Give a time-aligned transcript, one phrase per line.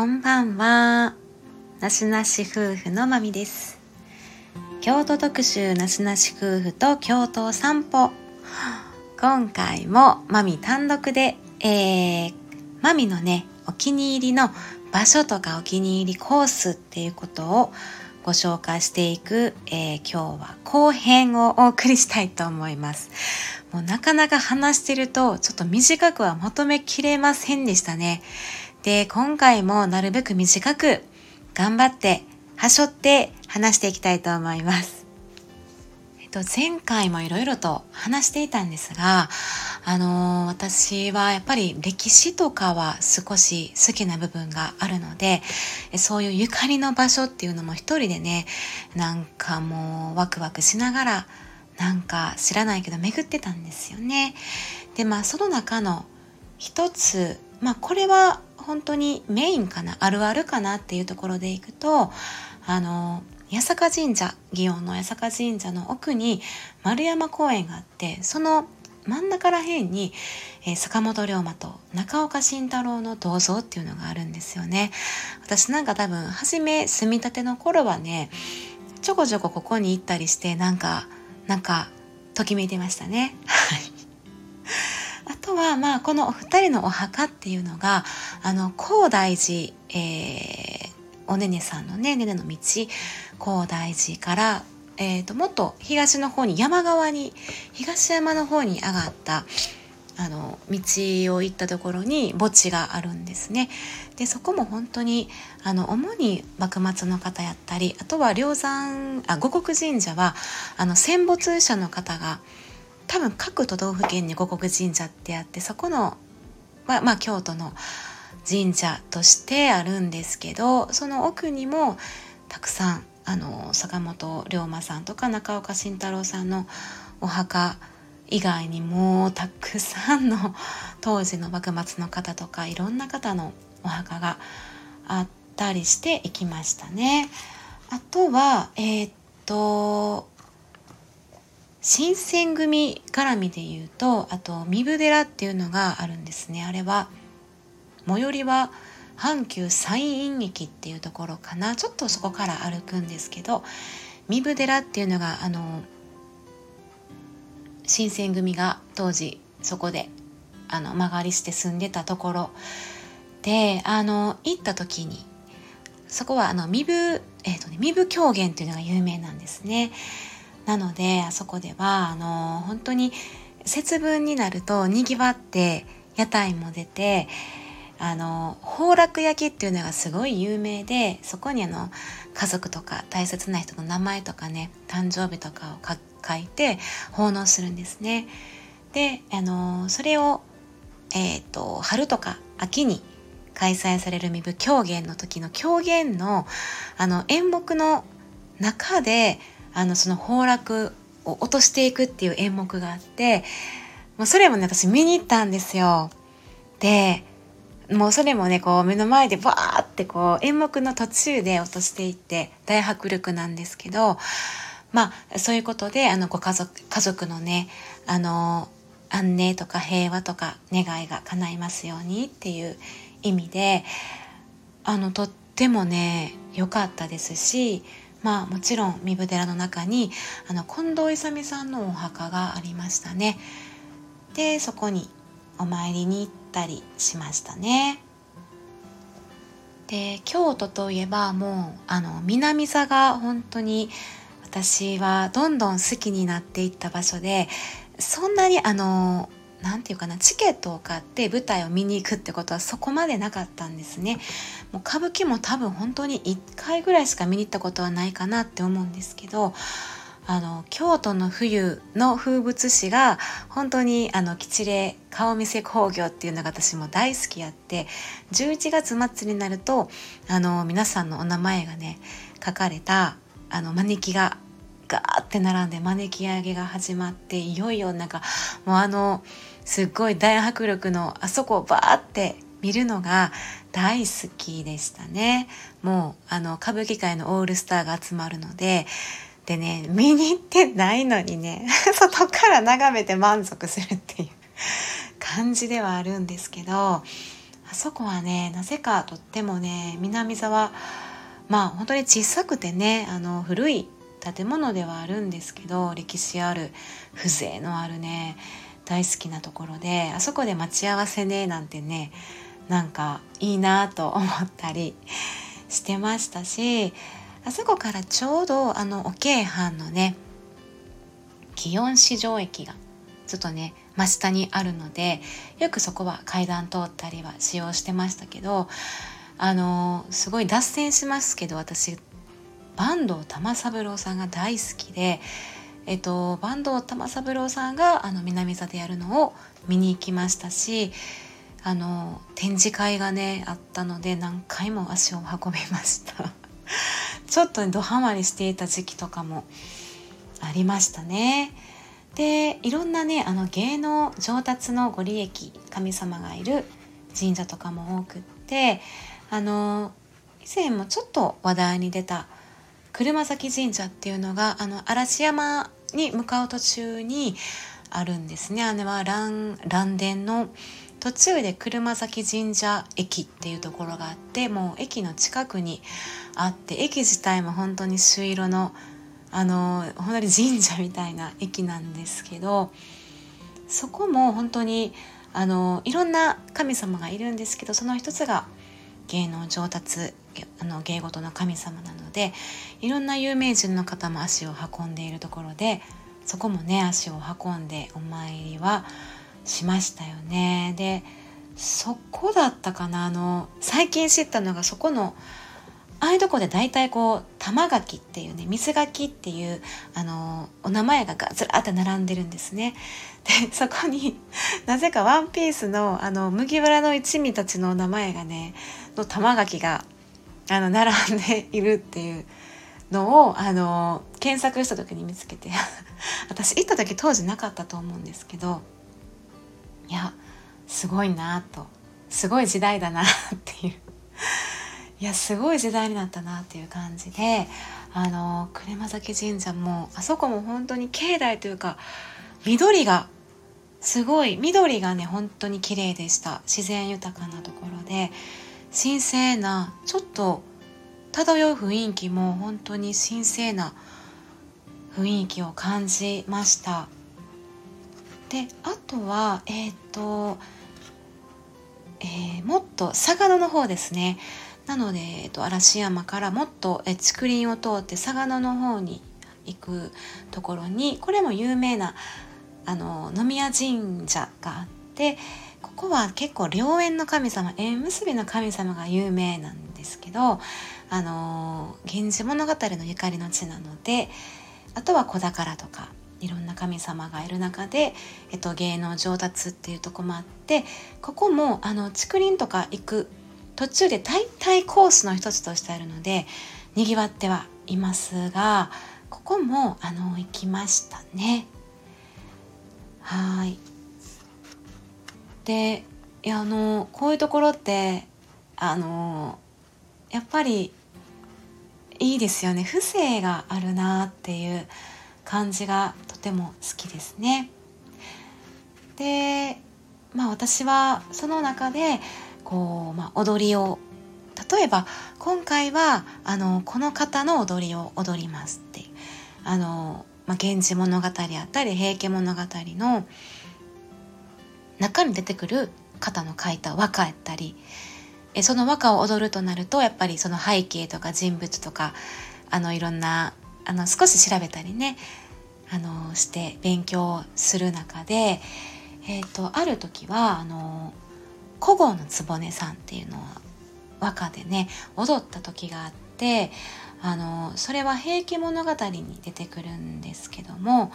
[0.00, 1.14] こんばんは。
[1.78, 3.78] なしなし夫婦のまみです。
[4.80, 8.10] 京都特集なしなし夫婦と京都散歩。
[9.20, 12.34] 今回もマミ単独で、えー、
[12.80, 14.48] マミのね、お気に入りの
[14.90, 17.72] 場所とかお気に入りコースっていうことを
[18.24, 23.10] ご紹介していく、えー、今日は後編をお送りしたいと思います。
[23.70, 28.22] もうなかなか話してるとちょっと短くはまとめきれませんでしたね。
[28.82, 31.02] で、今回もなるべく短く
[31.54, 32.22] 頑張って
[32.56, 35.06] はしょって話していきたいと思います。
[36.20, 39.28] えっと、前回もいろいろと話していたんですが、
[39.84, 45.42] あのー、私はやっぱり歴史とかは少し好きな部分があるので、
[45.96, 48.46] そういうゆかりの場所っていうのも一人でね、
[48.94, 51.26] なんかもうワクワクしながら、
[51.78, 54.34] なんか知らないけど巡ってたんですよね。
[54.96, 56.04] で、まあその中の
[56.58, 62.10] 一つ、まあこれは本当にメインかな、あるあるかなっていうところでいくと、
[62.66, 66.40] あの、八坂神社、祇園の八坂神社の奥に
[66.82, 68.66] 丸山公園があって、その
[69.06, 70.12] 真ん中ら辺に、
[70.66, 74.92] えー、坂本龍馬と中岡慎太郎の銅像っていうのがあるんですよね。
[75.42, 78.30] 私なんか多分、初め住みたての頃はね、
[79.02, 81.08] ちょこちょこここに行ったりして、なんか、
[81.46, 81.88] なんか、
[82.34, 83.34] ときめいてましたね。
[85.30, 88.04] あとは、まあ、このお二人のお墓っていうのが、
[88.42, 90.90] あの、高大寺、えー、
[91.28, 92.56] おねねさんのね、ねねの道、
[93.38, 94.64] 高大寺から、
[94.96, 97.32] えーと、もっと東の方に山側に
[97.72, 99.46] 東山の方に上がった
[100.18, 100.78] あの道
[101.34, 103.70] を行ったところに墓地があるんですね。
[104.16, 105.30] でそこも本当に
[105.64, 110.34] あの主に幕末の方やったりあとは梁山あ五穀神社は
[110.76, 112.40] あの戦没者の方が
[113.10, 116.16] 多分各都道府県に五穀神社ってあってそこの、
[116.86, 117.72] まあ、まあ、京都の
[118.48, 121.98] 神社としてあるんですけどその奥にも
[122.48, 126.68] たくさんあの坂本龍馬さんとか中岡慎太郎さんの
[127.20, 127.74] お墓
[128.28, 130.54] 以外にもたくさんの
[131.00, 133.52] 当時の幕末の方とかいろんな方の
[133.82, 134.38] お墓が
[135.08, 137.28] あったりしていきましたね。
[137.90, 139.12] あとはえー、っ
[139.46, 140.28] と
[141.82, 146.64] 新選組絡みで言うとあと壬生寺っていうのがあるんですね。
[146.64, 147.08] あれは
[148.06, 148.70] 最寄りは
[149.16, 151.76] 阪急山陰駅っていうところかな。
[151.76, 153.62] ちょっとそこから歩くんですけど
[154.28, 155.82] 壬生寺っていうのがあの
[157.86, 160.08] 新選組が当時そこで
[160.68, 162.50] あの間借りして住んでたところ。
[163.42, 165.24] であの行った時に
[166.08, 169.92] そこはあの壬生、えーとね、壬生狂言っていうのが有名なんですね。
[170.66, 173.12] なのであそこではあの本当に
[173.64, 175.84] 節分になるとにぎわって
[176.16, 177.28] 屋台も出て
[177.98, 181.90] あの崩落焼きっていうのがすごい有名でそこにあの
[182.34, 185.86] 家族とか大切な人の名前とかね誕生日とかを
[186.26, 186.78] 書いて
[187.12, 188.26] 奉納するんですね。
[188.92, 190.40] であのそれを、
[191.14, 193.02] えーと、春とか秋に
[193.54, 196.46] 開催される身分狂言の時の狂言の
[196.96, 198.04] あの演目の
[198.58, 199.38] 中で
[199.74, 200.92] あのその崩落
[201.24, 203.44] を落としていくっていう演目があって
[204.16, 206.10] もうそれもね私見に行ったんですよ。
[206.80, 207.24] で
[207.90, 214.16] もうそれもねこう目の前でバーってこう演目の途中で落としていって大迫力なんですけど
[214.92, 217.68] まあそういうことであのご家族家族のね
[218.06, 218.68] あの
[219.08, 222.76] 安寧とか平和とか願いが叶いますようにっていう
[223.22, 223.84] 意味で
[224.84, 227.82] あのとってもね良かったですし
[228.22, 230.10] まあもちろん壬生寺の中に
[230.48, 233.38] あの近藤勇さんのお墓がありましたね。
[234.34, 235.08] でそこに
[235.58, 238.02] お参りに行ったりしましたね。
[239.86, 243.90] で京都といえばもうあの南座が本当に
[244.44, 247.48] 私はどんどん好きになっていった場所で
[247.98, 249.28] そんなにあの
[249.62, 254.18] 何て言うかなチケットを買って舞台を見に行くってことはそこまでなかったんですね。
[254.72, 259.54] もう歌舞伎も多分本当に1回ぐらいしか見に行ったことはないかなって思うんですけど
[260.26, 263.18] あの京都の冬の風物詩が
[263.48, 267.86] 本当にあの吉例顔見せ工業っていうのが私も大好きやって
[268.32, 269.90] 11月末になると
[270.28, 271.98] あの皆さんのお名前がね
[272.44, 273.16] 書かれた
[273.50, 274.36] あの招きが
[274.86, 278.22] ガーって並んで招き上げが始まっていよいよなんか
[278.64, 279.22] もうあの
[279.70, 283.30] すっごい大迫力のあそこをバーって見るのが
[283.70, 285.46] 大好きでしたね。
[285.84, 288.88] もうあの歌舞伎界のオールスターが集まるので
[289.46, 294.28] でね、見に行ってないのにね、 外から眺めて満足するっていう
[295.20, 297.04] 感じではあるんですけど、あ
[297.72, 300.72] そこはねなぜかとってもね南沢
[301.48, 303.88] まあ本当に小さくてねあの古い
[304.18, 306.72] 建物ではあるんですけど歴史ある
[307.14, 308.36] 風情のあるね
[308.90, 312.10] 大好きなところであそこで待ち合わせねなんてね
[312.68, 314.96] なんかいいなと思ったり
[315.70, 316.92] してましたし
[317.44, 320.16] あそこからちょうどあの桶藩のね
[321.54, 322.74] 祇園市場駅が
[323.28, 325.22] ちょっとね真下にあるので
[325.60, 328.68] よくそこは階段通ったりは使用してましたけど
[329.38, 331.96] あのすごい脱線しますけど私
[332.76, 335.20] 坂東玉三郎さんが大好きで、
[335.90, 339.32] えっと、坂東玉三郎さんがあの南座でやるのを
[339.66, 340.92] 見に行きましたし
[341.64, 346.30] あの展示会がねあったので何回も足を運びました。
[347.26, 349.42] ちょっとドハマりしていた時期とかも
[350.40, 351.52] ありましたね。
[352.14, 356.66] でいろんなねあの芸能上達のご利益神様がいる
[357.18, 358.80] 神社とかも多くって
[359.28, 359.90] あの
[360.40, 362.28] 以前もちょっと話題に出た
[362.92, 367.34] 車崎神社っていうのがあの嵐山に向かう途中に
[367.90, 368.62] あるんですね。
[368.64, 370.48] あれは蘭蘭殿の
[371.00, 375.80] 途中で車崎神社駅っていうところがあってもう駅の近くに
[376.36, 378.72] あって駅自体も本当に朱色の
[379.32, 382.72] あの本当に神社みたいな駅なんですけど
[383.68, 384.92] そこも本当に
[385.32, 388.46] あのいろんな神様がいるんですけどその一つが
[389.06, 390.12] 芸能上達
[390.60, 392.32] あの芸事の神様なので
[392.80, 395.82] いろんな有名人の方も足を運んでいるところで
[396.24, 397.14] そこもね足を
[397.44, 398.84] 運んでお参りは
[399.44, 401.02] しましたよねで
[401.56, 405.14] そこだったかなあの最近知ったのがそこの
[406.02, 409.60] ああいうとこで大体こう玉垣っていうね水垣っていう
[409.94, 412.74] あのお名前がずらって並んでるんですね。
[413.24, 414.18] でそこに
[414.64, 418.54] なぜかワンピースのあの麦わらの一味たちのお名前がね
[418.96, 419.84] の玉垣が
[420.50, 422.24] あの並んでいるっていう
[422.90, 425.48] のをあの検索した時に見つけて
[426.28, 428.60] 私行った時当時なかったと思うんですけど
[429.88, 430.12] いや
[430.66, 431.68] すごいなと
[432.08, 433.06] すごい時代だなっ
[433.44, 433.74] ていう
[434.98, 437.46] いやすごい時代になったなっていう感じで
[437.94, 441.78] あの車崎神社もあそこも本当に境内というか
[442.44, 443.06] 緑が
[443.80, 446.42] すごい緑がね本当に綺麗でした。
[446.44, 448.10] 自然豊かなところで。
[448.72, 450.42] 神聖なちょっと
[451.12, 453.72] 漂う雰囲気も本当に神聖な
[454.96, 456.88] 雰囲気を感じました。
[458.28, 460.38] であとはえっ、と、
[461.98, 464.18] えー、もっと佐賀野の方ですね。
[464.66, 469.02] なので、えっと、嵐山からもっとえ竹林を通って佐賀野の方に
[469.46, 469.90] 行く
[470.30, 471.94] ところにこれも有名な
[472.66, 475.18] あの飲宮神社があって
[475.80, 480.38] ここは結構良縁の神様縁結びの神様が有名なんですけど
[480.90, 484.10] あの「源氏物語」のゆかりの地なので
[484.74, 485.88] あとは子宝とか
[486.20, 487.94] いろんな神様がいる中で、
[488.30, 490.64] えっと、芸能上達っていうとこもあって
[491.00, 493.08] ここもあの竹林とか行く
[493.56, 496.26] 途中で大体コースの一つとしてあるので
[496.74, 498.70] にぎわってはいますが
[499.08, 501.46] ここもあの行きましたね。
[503.00, 503.69] はい。
[505.50, 505.82] で
[506.22, 508.04] いやあのこういうところって
[508.54, 509.40] あの
[510.12, 510.72] やっぱり
[511.98, 512.64] いいですよね。
[512.64, 514.66] 風情があるなっていう
[515.24, 517.50] 感じがとても好きですね。
[518.96, 519.58] で
[520.14, 521.98] まあ私はその中で
[522.44, 523.80] こう、まあ、踊りを
[524.52, 524.86] 例えば
[525.18, 528.82] 今回はあのこの方の踊りを踊りますって
[529.42, 531.12] あの、まあ、源氏物語あっ
[531.50, 532.40] たり平家物語
[532.78, 533.04] の
[534.80, 535.68] 中に出てくる
[536.00, 537.54] 方の書いた和歌やったり
[538.34, 541.94] えその和歌を踊るとなるとやっぱりその背景とか人物とか
[542.50, 543.34] あのいろんな
[543.64, 544.96] あの少し調べたりね
[545.70, 548.40] あのして勉強する中で、
[549.08, 550.92] えーと、ある時はあの
[551.62, 553.40] 古豪の局さんっていうのは
[554.00, 556.50] 和歌でね踊った時があって
[557.02, 560.92] あのそれは「平家物語」に出てくるんですけども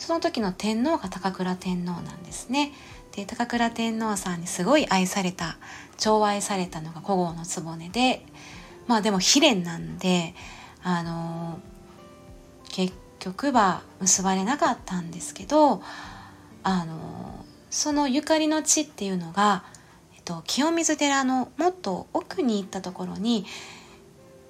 [0.00, 2.72] その時の天皇が高倉天皇なんですね。
[3.12, 5.58] で高倉天皇さんにすごい愛された
[5.98, 8.24] 寵愛されたのが古豪の局で
[8.86, 10.34] まあでも悲恋なんで
[10.82, 11.60] あの
[12.70, 15.82] 結局は結ばれなかったんですけど
[16.62, 19.64] あのそのゆかりの地っていうのが、
[20.16, 23.44] えっと、清水寺のもっと奥に行ったところに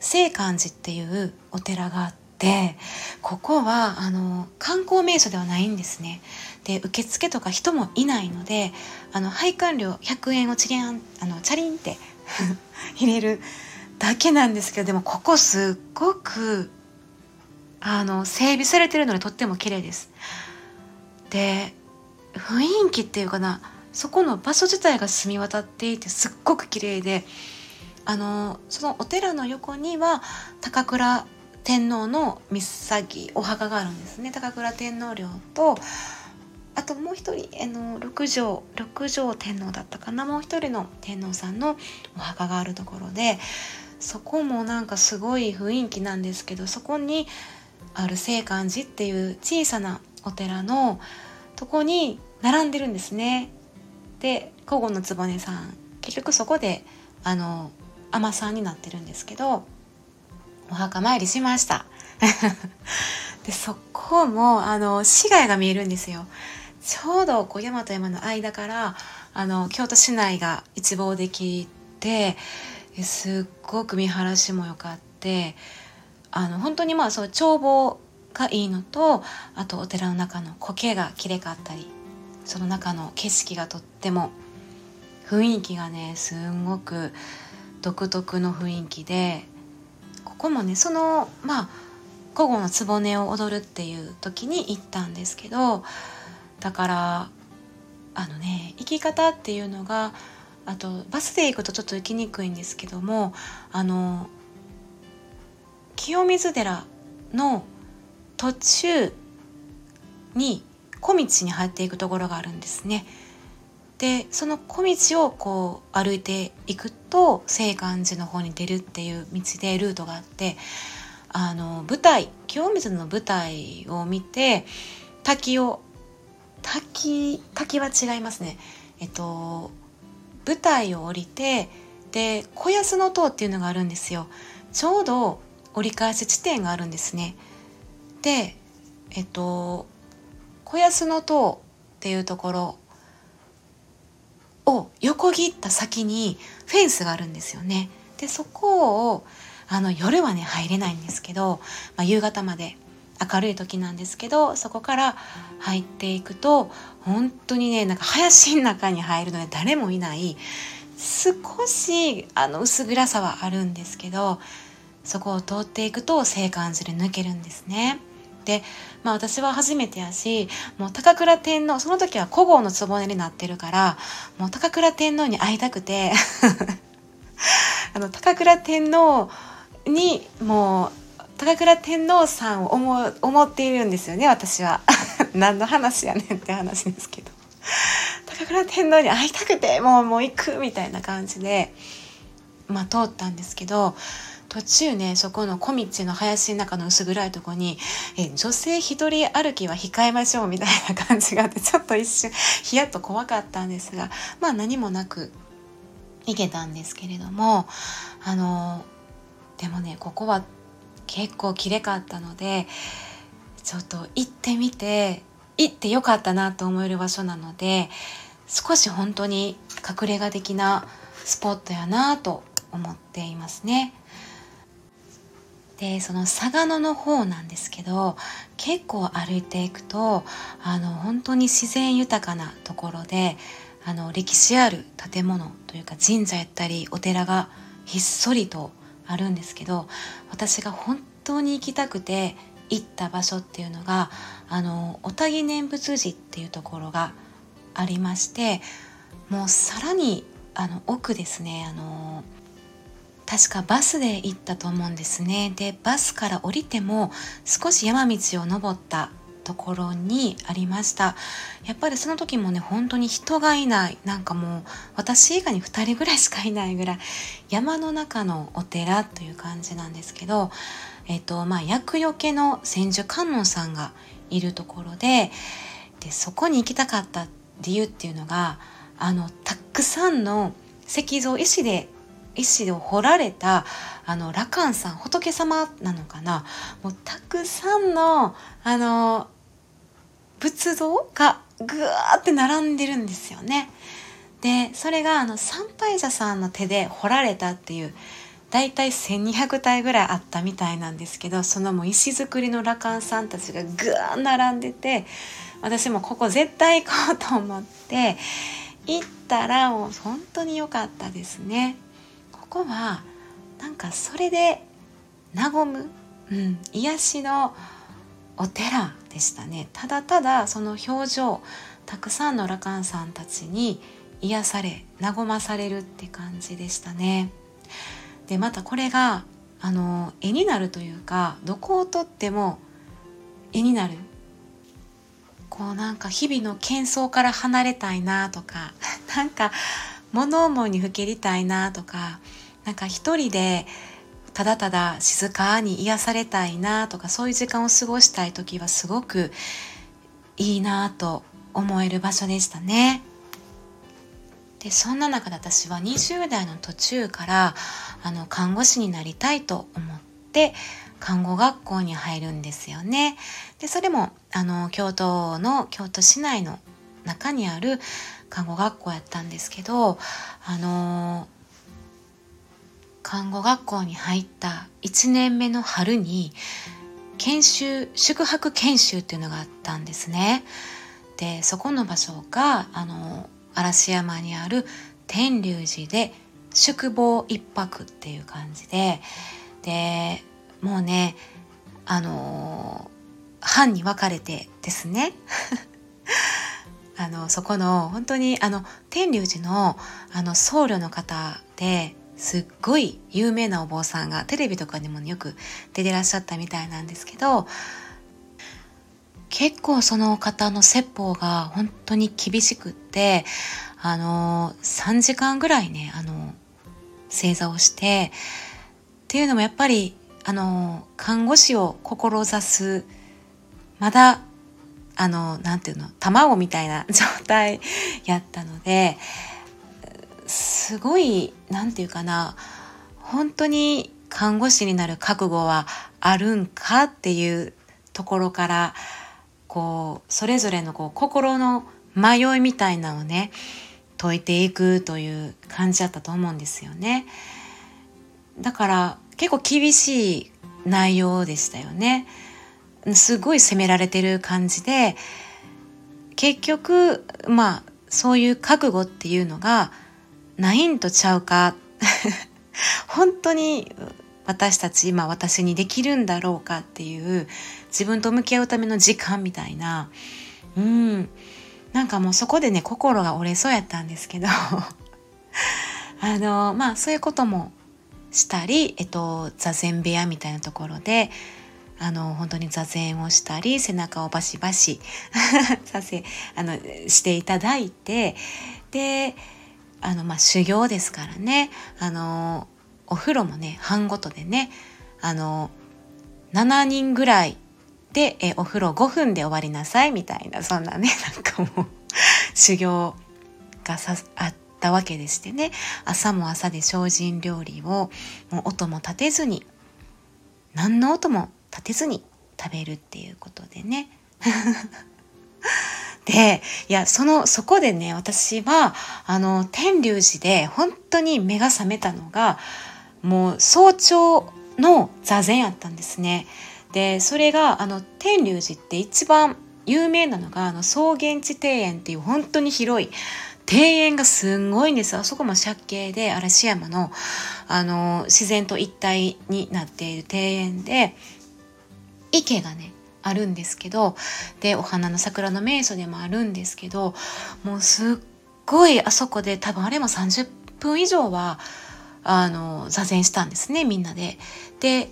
[0.00, 2.75] 清観寺っていうお寺があっで
[3.20, 6.23] ここはあの観光名所ではないんですね
[6.64, 8.73] で受付とか人もいないので
[9.12, 11.99] あの配管料100円をチリンあのチャリンって
[12.97, 13.42] 入れる
[13.99, 16.70] だけなんですけどでもここすっごく
[17.80, 20.11] あの整備されてるのでとっても綺麗です。
[21.28, 21.75] で
[22.35, 23.61] 雰囲気っていうかな
[23.92, 27.25] そこの場所自体が澄み渡っていてすっごく綺麗で
[28.04, 30.23] あのそのお寺の横には
[30.61, 31.26] 高倉
[31.64, 35.76] 天皇の岬お墓があるんですね高倉天皇陵と
[36.75, 41.76] あともう一人あの六条六条天皇だったかなもう一人の天皇さんの
[42.17, 43.38] お墓があるところで
[43.99, 47.26] そこもなんかすごい雰囲気なんですけどそこに
[47.95, 51.00] ある清観寺っていう小さなお寺の
[51.57, 53.50] とこに並んでるんですね。
[54.21, 56.85] で古語の局さん結局そこで
[57.25, 57.71] あの
[58.11, 59.64] 尼さんになってるんですけど
[60.70, 61.84] お墓参りしました。
[63.44, 66.26] でそこもあの市街が見えるんですよ。
[66.82, 68.96] ちょうどこう山と山の間から
[69.34, 71.68] あの京都市内が一望でき
[72.00, 72.36] て
[73.02, 75.56] すっごく見晴らしも良かって
[76.30, 78.00] あの本当にまあそう眺望
[78.32, 79.22] がいいのと
[79.54, 81.86] あとお寺の中の苔がきれかったり
[82.44, 84.30] その中の景色がとっても
[85.28, 87.12] 雰囲気がねすんごく
[87.82, 89.44] 独特の雰囲気で
[90.24, 91.68] ここもねそのまあ
[92.34, 95.84] 古語の局を踊るっていう時に行ったんですけど
[96.60, 97.30] だから
[98.14, 100.12] あのね行き方っていうのが
[100.66, 103.34] あとバスで行くとちょっと行きにくいんですけども
[103.72, 104.28] あの
[105.96, 106.84] 清水寺
[107.32, 107.64] の
[108.36, 109.12] 途中
[110.34, 110.64] に
[111.00, 113.06] 小道に入っていくところがあるんですね。
[114.00, 120.57] でその小道をこう歩いていくと清観寺の方に出るっていう道でルートがあって
[121.28, 124.64] あの舞台清水の舞台を見て
[125.23, 125.83] 滝を
[126.62, 128.59] 滝滝は違いますね。
[129.00, 129.71] えっと
[130.47, 131.69] 舞台を降りて
[132.11, 134.26] で小安の塔っていうのがあるんですよ。
[134.73, 135.40] ちょうど
[135.75, 137.37] 折り返し地点があるんですね。
[138.23, 138.57] で
[139.11, 139.87] えっと
[140.64, 141.61] 小安の塔
[141.97, 142.79] っていうところ
[144.67, 147.90] を横切った先にフェンスがあるんですよね。
[148.19, 149.26] でそこを
[149.69, 151.61] あの夜はね入れないんですけど、
[151.97, 152.76] まあ、夕方まで
[153.33, 155.17] 明るい時なんですけどそこから
[155.59, 156.71] 入っていくと
[157.02, 160.37] 本当にねなんか林の中に入るので誰もいない
[160.97, 164.40] 少しあの薄暗さはあるんですけど
[165.05, 168.00] そこを通っていくと静感じで抜けるんですね。
[168.44, 168.62] で、
[169.02, 173.99] まあ私は初めてやし、もう高倉天皇、その時は古豪の局になってるから、
[174.38, 176.12] もう高倉天皇に会いたくて
[177.94, 179.30] あの、高倉天皇
[179.87, 180.92] にもう、
[181.38, 184.80] 高倉天皇さんを思思っているんですよね、私は。
[185.35, 187.30] 何の話やねんって話ですけど。
[188.26, 191.75] 高倉天皇に会いたくて、もうもう行くみたいな感じで、
[192.68, 193.97] まあ通ったんですけど、
[194.50, 197.78] 途中ねそこの小道の林の中の薄暗いとこに
[198.19, 202.30] え女性一人歩きは控えましょうみたいな感じがあってちょっと一瞬
[202.64, 205.30] ヒヤッと怖かったんですがまあ何もなく
[206.26, 207.69] 行けたんですけれども
[208.25, 208.85] あの
[209.57, 210.42] でもねここは
[211.07, 212.66] 結構きれかったので
[213.62, 215.23] ちょっと行ってみて
[215.59, 217.88] 行ってよかったなと思える場所なので
[218.49, 219.57] 少し本当に
[219.88, 220.88] 隠れ家的な
[221.25, 222.42] スポットやなと
[222.73, 223.95] 思っていますね。
[225.80, 228.16] でその嵯峨野の方なんですけど
[228.58, 230.25] 結構歩いていくと
[230.62, 233.38] あの本当に自然豊かなところで
[233.87, 237.49] あの歴史ある建物というか神社やったりお寺が
[237.87, 238.72] ひっそりと
[239.06, 239.88] あるんですけど
[240.30, 242.37] 私が本当に行きたくて
[242.68, 244.10] 行った場所っていうのが
[244.50, 247.14] あの小田木念仏寺っていうところが
[247.75, 248.60] ありまして
[249.30, 252.22] もうさらにあの奥ですねあの
[253.30, 255.52] 確かバスで行ったと思うんですね。
[255.54, 257.12] でバスから降りても
[257.44, 259.12] 少し山道を登った
[259.44, 261.14] ところにありました。
[261.64, 263.99] やっぱりその時もね本当に人がいない。
[264.04, 264.62] なんかもう
[264.96, 266.99] 私以外に2人ぐらいしかいないぐらい
[267.50, 270.50] 山の中のお寺という感じなんですけど
[271.06, 273.92] えっ、とまあ厄除けの千手観音さんが
[274.28, 275.30] いるところで
[276.00, 277.28] でそこに行きたかった
[277.60, 278.58] 理由っていうのが
[278.99, 280.52] あのたくさんの
[280.88, 281.88] 石像石で
[282.34, 283.64] 石を掘られた
[284.06, 286.44] あの羅漢さん仏様なのかな？
[286.82, 289.28] もうたくさんのあの
[290.38, 293.68] 仏像がぐわーって並んでるんですよね。
[294.40, 297.92] でそれがあの参拝者さんの手で掘られたっていう
[298.50, 305.04] だいたい1200体ぐらいあったみたいなんですけどそのもう石造りの羅漢さんたちがぐわー並んでて
[305.60, 308.16] 私もここ絶対行こうと思って
[308.87, 311.76] 行ったらもう本当に良かったですね。
[312.50, 313.02] こは
[313.61, 314.61] なんかそれで
[315.35, 315.87] 和む、
[316.30, 317.54] うん、癒しの
[318.37, 321.40] お寺でしたねただただその表情
[321.87, 323.80] たくさんの羅漢さんたちに
[324.21, 327.30] 癒され和まされるって感じでしたね。
[328.26, 329.25] でまたこれが
[329.61, 332.59] あの絵になるというかどこをとっても
[333.52, 333.95] 絵になる
[335.49, 338.73] こうなんか日々の喧騒から離れたいなとか
[339.16, 339.50] なんか
[340.12, 342.21] 物思いにふけりたいなとか
[342.70, 343.66] なんか一人で
[344.32, 349.32] ただただ静かに癒されたいなとかそういう時間を過ごしたい時はすごく
[350.36, 353.02] いいなと思える場所でしたね。
[354.60, 357.54] でそんな中で私は20代の途中から
[358.04, 360.00] あの看護師になりたいと思っ
[360.30, 360.54] て
[361.00, 363.16] 看護学校に入るんですよね。
[363.58, 366.60] でそれもあの京都の京都市内の
[367.04, 367.80] 中にある
[368.28, 369.98] 看護学校やったんですけど
[370.46, 371.26] あの
[373.02, 376.33] 看護学校に入った1年目の春に
[377.19, 380.45] 研修宿泊研修っていうのがあったんですね。
[381.16, 384.64] でそこの場所があの嵐山にある
[385.07, 386.14] 天龍寺で
[386.54, 389.00] 宿坊一泊っていう感じで
[389.62, 390.23] で
[390.62, 391.14] もうね
[391.85, 392.90] あの
[393.40, 395.12] 班に分かれてですね
[396.97, 399.78] あのそこの本当にあの天龍寺の
[400.12, 405.34] あの僧侶の方ですっごい有名なお坊さんがテレビとかにも、よく
[405.72, 407.46] 出てらっしゃったみたいなんですけど
[409.30, 413.24] 結構その方の説法が本当に厳しくって
[413.80, 416.34] あの3時間ぐらいねあの
[417.08, 418.12] 正座をして
[419.04, 422.84] っていうのもやっぱりあの看護師を志す
[423.78, 424.20] まだ
[424.96, 427.60] あのなんていうの卵みたいな状態
[428.04, 428.98] やったので
[430.30, 432.37] すごいなんていうかな
[432.96, 435.66] 本当に看護師になる覚悟は
[435.98, 437.52] あるんかっていう
[437.92, 438.74] ところから
[439.48, 441.64] こうそれぞれのこう心の
[441.96, 443.33] 迷いみたいなのをね
[443.98, 447.07] 解いていくという感じだったと思うんですよね。
[448.40, 450.33] だから結構厳しい
[450.64, 452.07] 内容でしたよね。
[452.94, 454.94] すごい責められてる感じで
[456.14, 459.72] 結局まあそういう覚悟っていうのが
[460.40, 461.55] ないんとちゃうか。
[462.88, 463.74] 本当に
[464.26, 467.29] 私たち今私にできるんだろうかっていう
[467.68, 469.90] 自分と向き合うための時間みたいな。
[470.57, 471.09] うん。
[471.72, 474.29] なんかもうそこでね心が折れそうやったんですけど。
[476.03, 477.53] あのまあそういうことも
[478.11, 481.11] したり、えっと、座禅部屋みたいなところで
[481.79, 484.81] あの本当に座禅をしたり背中をバシバシ
[485.64, 486.03] させ
[486.35, 488.16] あのしていただいて
[488.70, 489.14] で
[489.81, 491.51] あのまあ修行ですからね。
[491.79, 492.49] あの
[492.87, 494.51] お風呂もね班ごとでね
[495.01, 495.51] あの
[496.33, 497.37] 7人ぐらい
[497.93, 501.66] でえお風呂5分で終わりなさいみたいなそんなね なんかもう
[502.35, 502.95] 修行
[503.64, 505.53] がさあったわけでしてね。
[505.85, 507.90] 朝も朝で精進料理を
[508.31, 509.47] もう音も立てずに
[510.55, 512.05] 何の音も立てずに
[512.40, 513.88] 食べるっていうことでね。
[516.04, 518.74] でいやそのそこでね私は
[519.06, 522.38] あの天龍寺で本当に目が覚めたのが
[523.02, 526.26] もう早朝の座禅やったんですね。
[526.72, 529.36] でそれがあの天龍寺って一番
[529.66, 532.90] 有名なのがあの草原地庭園っていう本当に広い
[533.50, 536.92] 庭園がすんごいんですあそこも借景で嵐山の
[537.48, 540.94] あの自然と一体になっている庭園で
[542.12, 542.69] 池がね
[543.02, 543.96] あるんですけど
[544.40, 546.94] でお花の桜の名所でもあるんですけど
[547.44, 547.96] もうすっ
[548.46, 551.38] ごいあそこで多分あれも30分以上は
[552.02, 554.18] あの座禅したんですねみんなで。
[554.60, 554.88] で、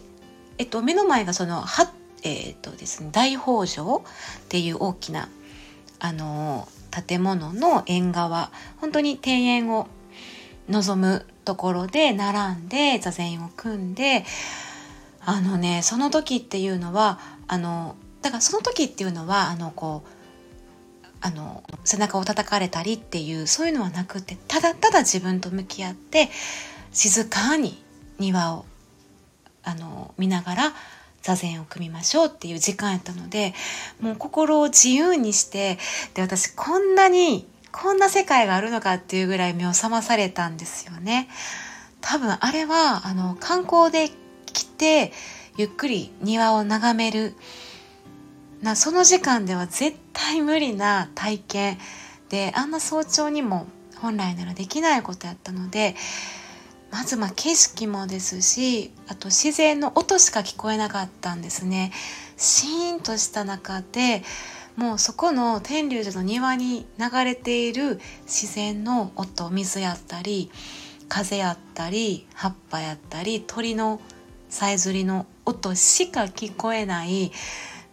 [0.58, 1.92] えっと、目の前がそのは、
[2.22, 5.28] えっとですね、大宝城っていう大きな
[6.00, 6.68] あの
[7.06, 9.88] 建物の縁側本当に庭園を
[10.68, 14.24] 望むところで並んで座禅を組んで
[15.24, 20.08] あのねその時っていうのはあのだからその時っていうのはあのこう
[21.20, 26.28] あの背中を叩かれたりっていうそういうのはなくてただただ自分と向き合って
[26.92, 27.82] 静かに
[28.18, 28.64] 庭を
[29.64, 30.72] あの見ながら
[31.22, 33.52] 座禅を組みましょうっていう時間やったので
[34.00, 35.78] もう心を自由にして
[36.14, 41.28] で私こんなにこんな世界があるのかっていうぐらい目を覚まされたんですよね。
[42.00, 44.10] 多分あれはあの観光で
[44.78, 45.12] て
[45.56, 47.34] ゆっくり庭を眺める。
[48.62, 51.78] なその時間では絶対無理な体験
[52.28, 55.94] であんな早朝にも本来ならできないことやったので
[56.90, 61.92] まずま景色もですしあと自然の音しか聞こえなかったんですね。
[62.36, 64.22] シーンとした中で
[64.76, 70.50] もうそこの天龍寺の庭に流れている自然の音水やったり
[71.08, 74.00] 風やったり葉っぱやったり鳥の
[74.48, 77.32] さえずりの音しか聞こえない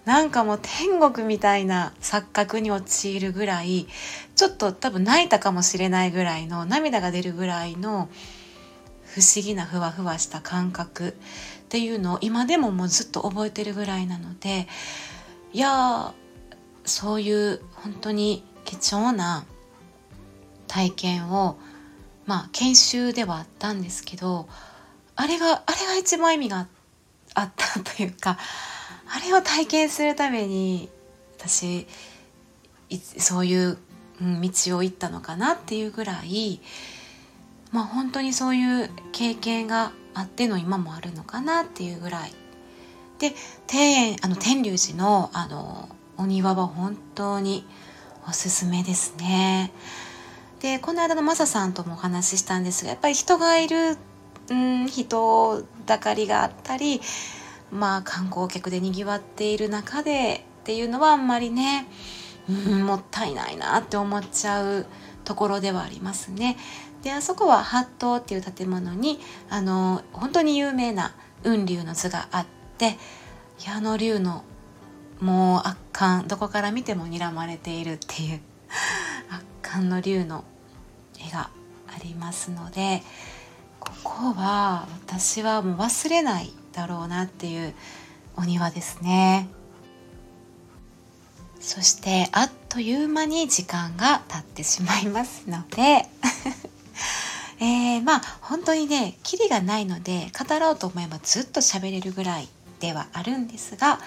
[0.05, 3.87] なんかもう天国みたいな錯覚に陥るぐらい
[4.35, 8.09] ちょっと多分泣いたかもしれないぐらいの涙が出るぐらいの
[9.03, 11.13] 不思議なふわふわした感覚っ
[11.69, 14.67] ていうのを今でももうずっと覚えてるぐらいなので
[15.53, 16.13] いや
[16.85, 19.45] そういう本当に貴重な
[20.67, 21.57] 体験を
[22.25, 24.47] まあ研修ではあったんですけど
[25.15, 26.67] あれがあれが一番意味が
[27.33, 28.37] あったというか
[29.07, 30.89] あれを体験するために
[31.37, 31.87] 私
[33.17, 33.77] そういう、
[34.21, 36.61] 道を行ったのかなっていうぐらい
[37.71, 42.31] まあ本当にそういう経験があっての今もあるのかなっていうぐらい
[43.19, 43.33] で
[43.71, 47.65] 庭園あの天龍寺のあのお庭は本当に
[48.27, 49.73] おすすめですね。
[50.61, 53.97] でこの間のマサさんともお話ししたんですがやっぱり人がいる、
[54.49, 57.01] うん、人だかりがあったり
[57.71, 61.87] まあ観光客でにぎわっている中でっていうのはあんまりね、
[62.49, 64.85] うん、もったいないなって思っちゃう
[65.23, 66.57] ところではありますね。
[67.01, 72.45] であそこは八島っていう建物にあの本当に有名な雲龍の図があっ
[72.77, 72.97] て
[73.63, 74.43] 矢野龍の
[75.19, 78.41] もう圧巻どこから見ても睨まれているっていう
[79.29, 80.43] 圧巻の龍の
[81.19, 81.49] 絵が
[81.87, 83.03] ありますので
[83.85, 87.73] ここは私はもう忘れないだろうなっていう
[88.35, 89.47] お庭ですね。
[91.59, 96.07] そしてあっという間に時間が経ってしまいますので
[97.59, 103.99] えー、まあ本当にねキリがないので語ろうと思えばずっと喋れるぐらいではあるんですが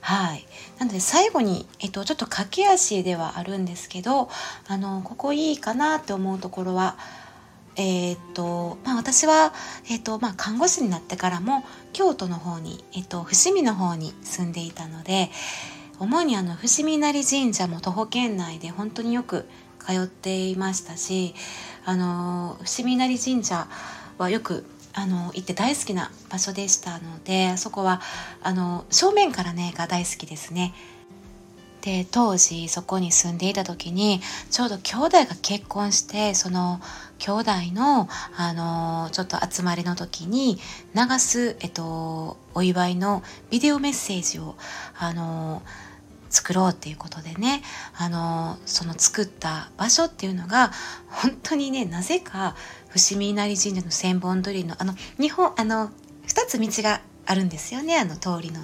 [0.00, 0.46] はい。
[0.78, 4.30] なので最後に、えっと、ちょっと駆け足ではあるんですけど
[4.66, 6.96] あのここいいかなって思うところは
[7.76, 9.52] えーとまあ、私は、
[9.90, 15.30] えーとまあ、看護師になってからも京都の方に、えーと、伏見の方に住んでいたので
[15.98, 19.46] 主にあの伏見稲荷神社も徒歩圏内で本当によく
[19.78, 21.34] 通っていましたし
[21.84, 23.68] あの伏見稲荷神社
[24.18, 28.00] はよくあの行って大好きな場所でしたのでそこは
[28.42, 30.74] あの正面からねが大好きですね。
[31.82, 36.80] で当時そこに住んでいた時にちょうど兄弟が結婚してその
[37.18, 40.58] 兄弟のあのちょっと集まりの時に
[40.94, 44.54] 流す、えっと、お祝いのビデオメッセージを
[44.98, 45.62] あの
[46.30, 47.62] 作ろうっていうことでね
[47.96, 50.70] あのその作った場所っていうのが
[51.08, 52.56] 本当にねなぜか
[52.88, 55.90] 伏見稲荷神社の千本鳥居のあの日本あの
[56.26, 58.60] 2つ道があるんですよねあの通りの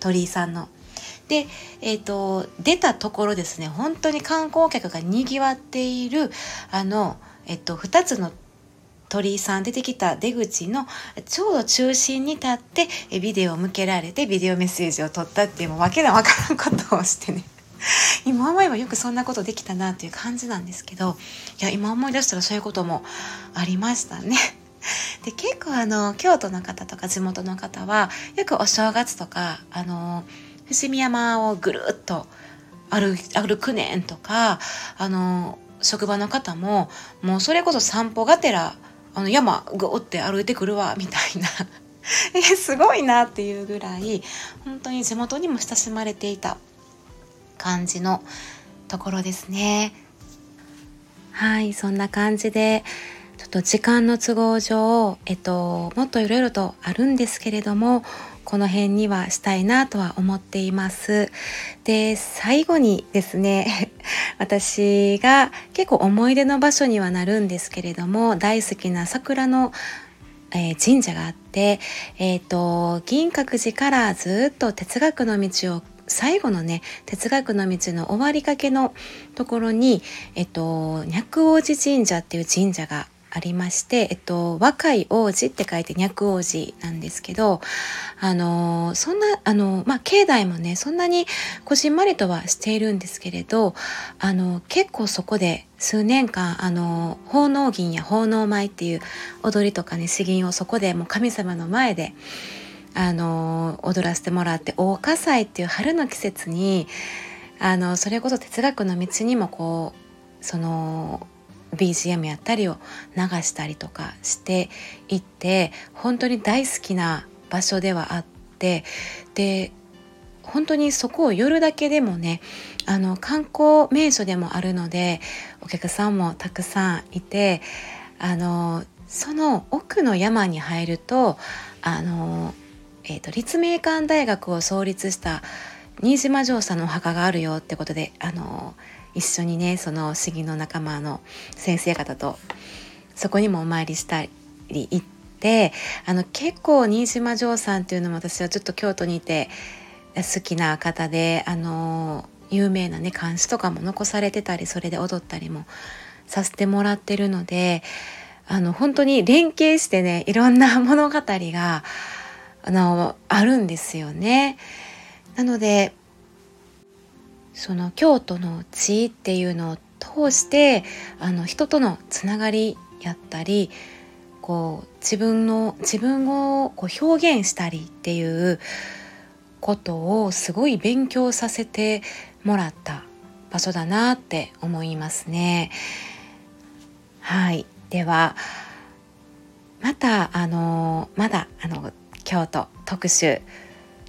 [0.00, 0.68] 鳥居さんの。
[1.28, 1.46] で、
[1.80, 6.30] えーと、出たところですね本当に観光客がにぎわっている
[6.70, 8.32] あの、えっと、2つの
[9.08, 10.86] 鳥居さん出てきた出口の
[11.26, 12.88] ちょうど中心に立って
[13.20, 17.44] ビデオを向けられてビデオメッセージを撮ったっていうもうわけのわからんことをしてね
[18.24, 21.16] 今思えばよくそんなことできたなっていう感じなんですけど
[21.60, 23.04] いや今思い出したらそういうことも
[23.54, 24.36] ありましたね。
[25.24, 30.24] で結構あの京都の方とか地元の方はよくお正月とかあの
[30.66, 32.26] 伏見山をぐるっと
[32.90, 34.58] 歩歩くねんとか
[34.98, 36.88] あの職場の方も
[37.22, 38.74] もうそれこそ散歩がてら
[39.14, 41.48] あの山ぐおって歩いてくるわみたいな
[42.34, 44.22] えすごいなっていうぐらい
[44.64, 46.56] 本当に地元にも親しまれていた
[47.58, 48.22] 感じの
[48.88, 49.94] ところですね。
[51.32, 52.84] はいそんな感じで
[53.38, 58.04] ちょっと時間の都合上、えっと、もっといろいろとあるんですけれども
[58.44, 61.30] この辺にはしたいなとは思っています。
[61.84, 63.90] で、最後にですね、
[64.38, 69.72] 私が結構思い出の場所にはなるんですけれども、大好きな桜の
[70.56, 71.80] え、神社があって、
[72.16, 78.94] え、ー、と、銀閣寺からずっと哲学の道を最後のね哲学の道の終わりかけの
[79.34, 80.02] ところに、
[80.34, 87.60] えっと、若王子神社っていう神社がありまして、えっと、若い王子って書いて脈王子なんですけど、
[88.20, 91.26] あの、そんな、あの、まあ、境内もね、そんなに
[91.64, 93.74] こじんまりとはしているんですけれど、
[94.20, 99.00] あの、結構そこで数年間、あの、奉納銀や奉納舞っていう
[99.42, 102.14] 踊りとかね、詩吟をそこでもう神様の前で、
[102.94, 106.86] あの、踊らせてもらって、大火災っていう春の季節に、
[107.58, 109.92] あの、それこそ哲学の道にもこ
[110.40, 111.26] う、その
[111.76, 112.76] BGM やったりを
[113.16, 114.70] 流したりとかして
[115.08, 118.24] いって本当に大好きな場所ではあっ
[118.58, 118.84] て
[119.34, 119.72] で
[120.42, 122.40] 本当にそこを夜だけでもね
[122.86, 125.20] あの観光名所でもあるので
[125.62, 127.62] お客さんもたくさんいて
[128.18, 131.38] あのその奥の山に入ると
[131.82, 132.54] あの、
[133.04, 135.42] えーと、立命館大学を創立した
[136.02, 138.74] 新島城さんのお墓があるよってことであの
[139.14, 141.20] 一緒にねその市議の仲間の
[141.56, 142.38] 先生方と
[143.14, 144.30] そこにもお参りしたり
[144.90, 145.02] 行っ
[145.40, 145.72] て
[146.06, 149.48] あの結構新島城さんっていうのも私はちょっと京都にいて
[150.16, 155.64] 好きな方であの有名なね漢詩とかも残されてたりそれで踊ったりも
[156.26, 157.82] させてもらってるので
[158.46, 161.84] あの本当に連携してねいろんな物語が
[162.62, 164.56] あのあるんですよね。
[165.36, 165.92] なので
[167.54, 170.84] その京都の地っていうのを通して
[171.18, 173.70] あの人とのつながりやったり
[174.42, 176.28] こう自分の自分
[176.62, 178.60] をこう表現したりっていう
[179.60, 182.02] ことをすごい勉強させて
[182.42, 183.04] もらった
[183.50, 185.70] 場所だなって思いますね。
[187.20, 188.36] はいでは
[189.80, 191.92] またあのまだあの
[192.24, 193.40] 京都特集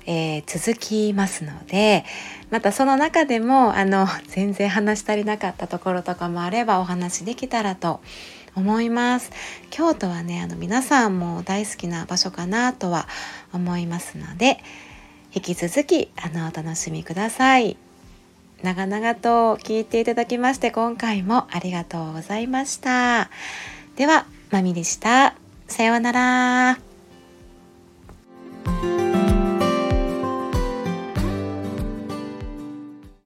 [0.05, 2.05] えー、続きますので
[2.51, 8.01] またその中でもあの全然話し足りなかったところとかもあればお話できたらと
[8.55, 9.31] 思います。
[9.69, 13.07] 京都はねあの皆さんも大好きな場所かなとは
[13.53, 14.59] 思いますので
[15.33, 17.77] 引き続きあのお楽しみください。
[18.63, 23.29] 長々と聞いていただきまして今回もありがとうございました。
[23.97, 25.35] ではまみでした。
[25.67, 26.79] さようなら。